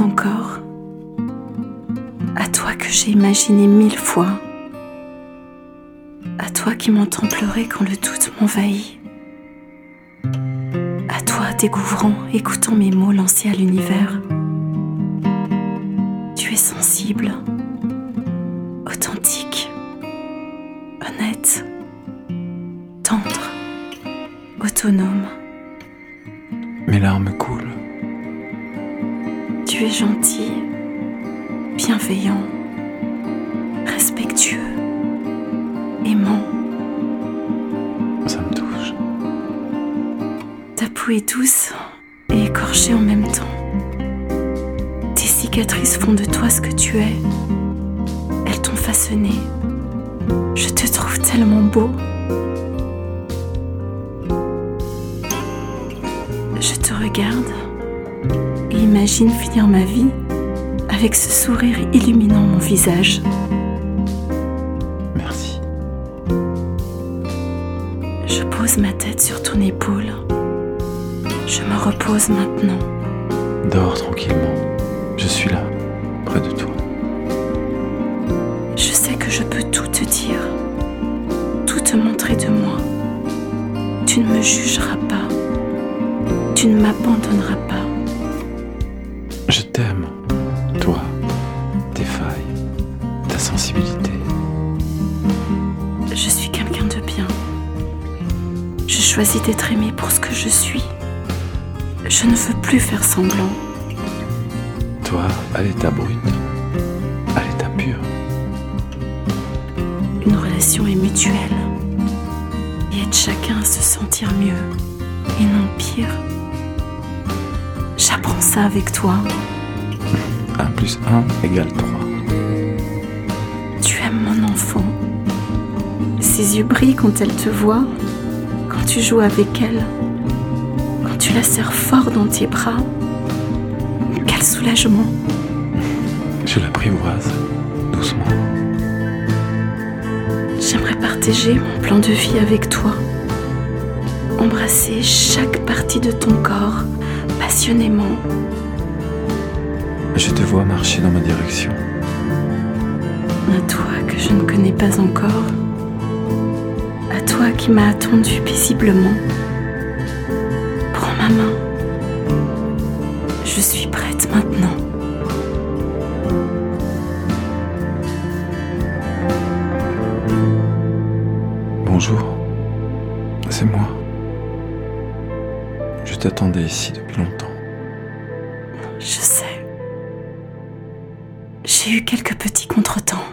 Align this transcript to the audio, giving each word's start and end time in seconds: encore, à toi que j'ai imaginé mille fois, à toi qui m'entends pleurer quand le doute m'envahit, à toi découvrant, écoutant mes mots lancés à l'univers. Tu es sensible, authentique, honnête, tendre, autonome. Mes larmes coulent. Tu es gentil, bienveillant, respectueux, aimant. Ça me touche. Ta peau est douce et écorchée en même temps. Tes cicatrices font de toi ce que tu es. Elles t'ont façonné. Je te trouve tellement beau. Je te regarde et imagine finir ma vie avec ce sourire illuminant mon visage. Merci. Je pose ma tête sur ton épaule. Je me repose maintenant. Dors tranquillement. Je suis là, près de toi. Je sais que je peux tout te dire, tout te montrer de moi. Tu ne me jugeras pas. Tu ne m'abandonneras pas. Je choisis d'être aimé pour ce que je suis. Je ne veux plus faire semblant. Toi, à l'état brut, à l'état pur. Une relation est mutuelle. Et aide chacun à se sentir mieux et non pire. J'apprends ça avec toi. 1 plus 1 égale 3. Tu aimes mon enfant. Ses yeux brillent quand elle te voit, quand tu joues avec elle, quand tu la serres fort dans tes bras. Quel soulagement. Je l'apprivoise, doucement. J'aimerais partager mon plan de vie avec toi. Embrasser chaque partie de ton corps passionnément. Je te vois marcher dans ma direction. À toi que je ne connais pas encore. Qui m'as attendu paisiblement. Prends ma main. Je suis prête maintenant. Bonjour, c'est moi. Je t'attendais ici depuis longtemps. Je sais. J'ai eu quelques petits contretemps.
encore, 0.00 0.60
à 2.36 2.46
toi 2.48 2.74
que 2.74 2.88
j'ai 2.88 3.10
imaginé 3.10 3.66
mille 3.66 3.96
fois, 3.96 4.38
à 6.38 6.50
toi 6.50 6.74
qui 6.74 6.90
m'entends 6.90 7.26
pleurer 7.26 7.66
quand 7.66 7.84
le 7.84 7.96
doute 7.96 8.30
m'envahit, 8.38 8.98
à 11.08 11.20
toi 11.22 11.52
découvrant, 11.58 12.12
écoutant 12.32 12.74
mes 12.74 12.90
mots 12.90 13.12
lancés 13.12 13.48
à 13.48 13.54
l'univers. 13.54 14.20
Tu 16.36 16.52
es 16.52 16.56
sensible, 16.56 17.32
authentique, 18.86 19.70
honnête, 21.00 21.64
tendre, 23.02 23.50
autonome. 24.60 25.26
Mes 26.86 27.00
larmes 27.00 27.32
coulent. 27.38 27.77
Tu 29.78 29.84
es 29.84 29.90
gentil, 29.90 30.50
bienveillant, 31.76 32.42
respectueux, 33.86 34.74
aimant. 36.04 36.42
Ça 38.26 38.40
me 38.40 38.52
touche. 38.52 38.92
Ta 40.74 40.86
peau 40.88 41.12
est 41.12 41.32
douce 41.32 41.72
et 42.30 42.46
écorchée 42.46 42.92
en 42.92 42.98
même 42.98 43.28
temps. 43.28 43.46
Tes 45.14 45.28
cicatrices 45.28 45.96
font 45.96 46.14
de 46.14 46.24
toi 46.24 46.50
ce 46.50 46.60
que 46.60 46.72
tu 46.72 46.96
es. 46.96 47.14
Elles 48.46 48.60
t'ont 48.60 48.74
façonné. 48.74 49.30
Je 50.56 50.70
te 50.70 50.92
trouve 50.92 51.20
tellement 51.20 51.62
beau. 51.62 51.88
Je 56.60 56.74
te 56.74 56.94
regarde 56.94 57.67
et 58.70 58.76
imagine 58.76 59.30
finir 59.30 59.66
ma 59.66 59.84
vie 59.84 60.08
avec 60.88 61.14
ce 61.14 61.30
sourire 61.30 61.78
illuminant 61.92 62.40
mon 62.40 62.58
visage. 62.58 63.20
Merci. 65.14 65.60
Je 68.26 68.42
pose 68.44 68.78
ma 68.78 68.92
tête 68.92 69.20
sur 69.20 69.42
ton 69.42 69.60
épaule. 69.60 70.12
Je 71.46 71.62
me 71.62 71.76
repose 71.76 72.28
maintenant. 72.28 72.78
Dors 73.70 73.94
tranquillement. 73.94 74.54
Je 75.16 75.26
suis 75.26 75.50
là, 75.50 75.62
près 76.24 76.40
de 76.40 76.50
toi. 76.50 76.70
Je 78.76 78.92
sais 78.92 79.14
que 79.14 79.30
je 79.30 79.42
peux 79.42 79.62
tout 79.64 79.86
te 79.88 80.04
dire, 80.04 80.40
tout 81.66 81.80
te 81.80 81.96
montrer 81.96 82.36
de 82.36 82.48
moi. 82.48 82.78
Tu 84.06 84.20
ne 84.20 84.36
me 84.36 84.42
jugeras 84.42 84.96
pas. 85.08 85.28
Tu 86.54 86.66
ne 86.68 86.80
m'abandonneras 86.80 87.56
pas. 87.68 87.77
Je 99.08 99.14
choisis 99.14 99.40
d'être 99.40 99.72
aimé 99.72 99.90
pour 99.96 100.10
ce 100.10 100.20
que 100.20 100.34
je 100.34 100.50
suis. 100.50 100.84
Je 102.06 102.26
ne 102.26 102.34
veux 102.34 102.60
plus 102.60 102.78
faire 102.78 103.02
semblant. 103.02 103.48
Toi, 105.02 105.22
à 105.54 105.62
l'état 105.62 105.90
brut, 105.90 106.18
à 107.34 107.40
l'état 107.42 107.70
pur. 107.70 107.96
Une 110.26 110.36
relation 110.36 110.86
est 110.86 110.94
mutuelle. 110.94 111.32
Et 112.92 113.00
aide 113.00 113.14
chacun 113.14 113.56
à 113.62 113.64
se 113.64 113.80
sentir 113.80 114.28
mieux 114.34 114.52
et 115.40 115.44
non 115.44 115.66
pire. 115.78 116.14
J'apprends 117.96 118.42
ça 118.42 118.64
avec 118.64 118.92
toi. 118.92 119.14
1 120.58 120.64
plus 120.72 120.98
1 121.42 121.46
égale 121.46 121.72
3. 121.72 121.88
Tu 123.80 124.02
aimes 124.02 124.20
mon 124.22 124.48
enfant. 124.52 124.84
Ses 126.20 126.58
yeux 126.58 126.64
brillent 126.64 126.94
quand 126.94 127.22
elle 127.22 127.34
te 127.34 127.48
voit, 127.48 127.86
quand 128.68 128.84
tu 128.86 129.00
joues 129.00 129.20
avec 129.20 129.48
elle, 129.60 129.82
quand 131.04 131.16
tu 131.18 131.32
la 131.32 131.42
serres 131.42 131.72
fort 131.72 132.10
dans 132.10 132.26
tes 132.26 132.46
bras. 132.46 132.76
Quel 134.26 134.42
soulagement. 134.42 135.06
Je 136.44 136.60
l'apprivoise, 136.60 137.30
doucement. 137.92 138.24
J'aimerais 140.60 140.96
partager 140.96 141.54
mon 141.54 141.80
plan 141.80 141.98
de 141.98 142.12
vie 142.12 142.38
avec 142.40 142.68
toi. 142.68 142.92
Embrasser 144.38 145.02
chaque 145.02 145.64
partie 145.66 146.00
de 146.00 146.12
ton 146.12 146.32
corps 146.42 146.84
passionnément. 147.38 148.16
Je 150.16 150.30
te 150.30 150.42
vois 150.42 150.64
marcher 150.64 151.00
dans 151.00 151.10
ma 151.10 151.20
direction. 151.20 151.72
À 153.50 153.60
toi 153.70 153.84
que 154.06 154.18
je 154.18 154.32
ne 154.32 154.42
connais 154.42 154.72
pas 154.72 155.00
encore. 155.00 155.67
Qui 157.68 157.74
m'as 157.74 157.90
attendu 157.90 158.40
paisiblement. 158.40 159.12
Prends 160.94 161.12
ma 161.18 161.28
main. 161.28 161.52
Je 163.44 163.60
suis 163.60 163.86
prête 163.88 164.26
maintenant. 164.34 164.74
Bonjour, 171.84 172.38
c'est 173.50 173.66
moi. 173.66 173.86
Je 176.06 176.14
t'attendais 176.14 176.62
ici 176.62 176.92
depuis 176.92 177.18
longtemps. 177.18 177.52
Je 178.98 179.04
sais. 179.04 179.66
J'ai 181.64 181.98
eu 181.98 182.02
quelques 182.02 182.34
petits 182.34 182.66
contretemps. 182.66 183.26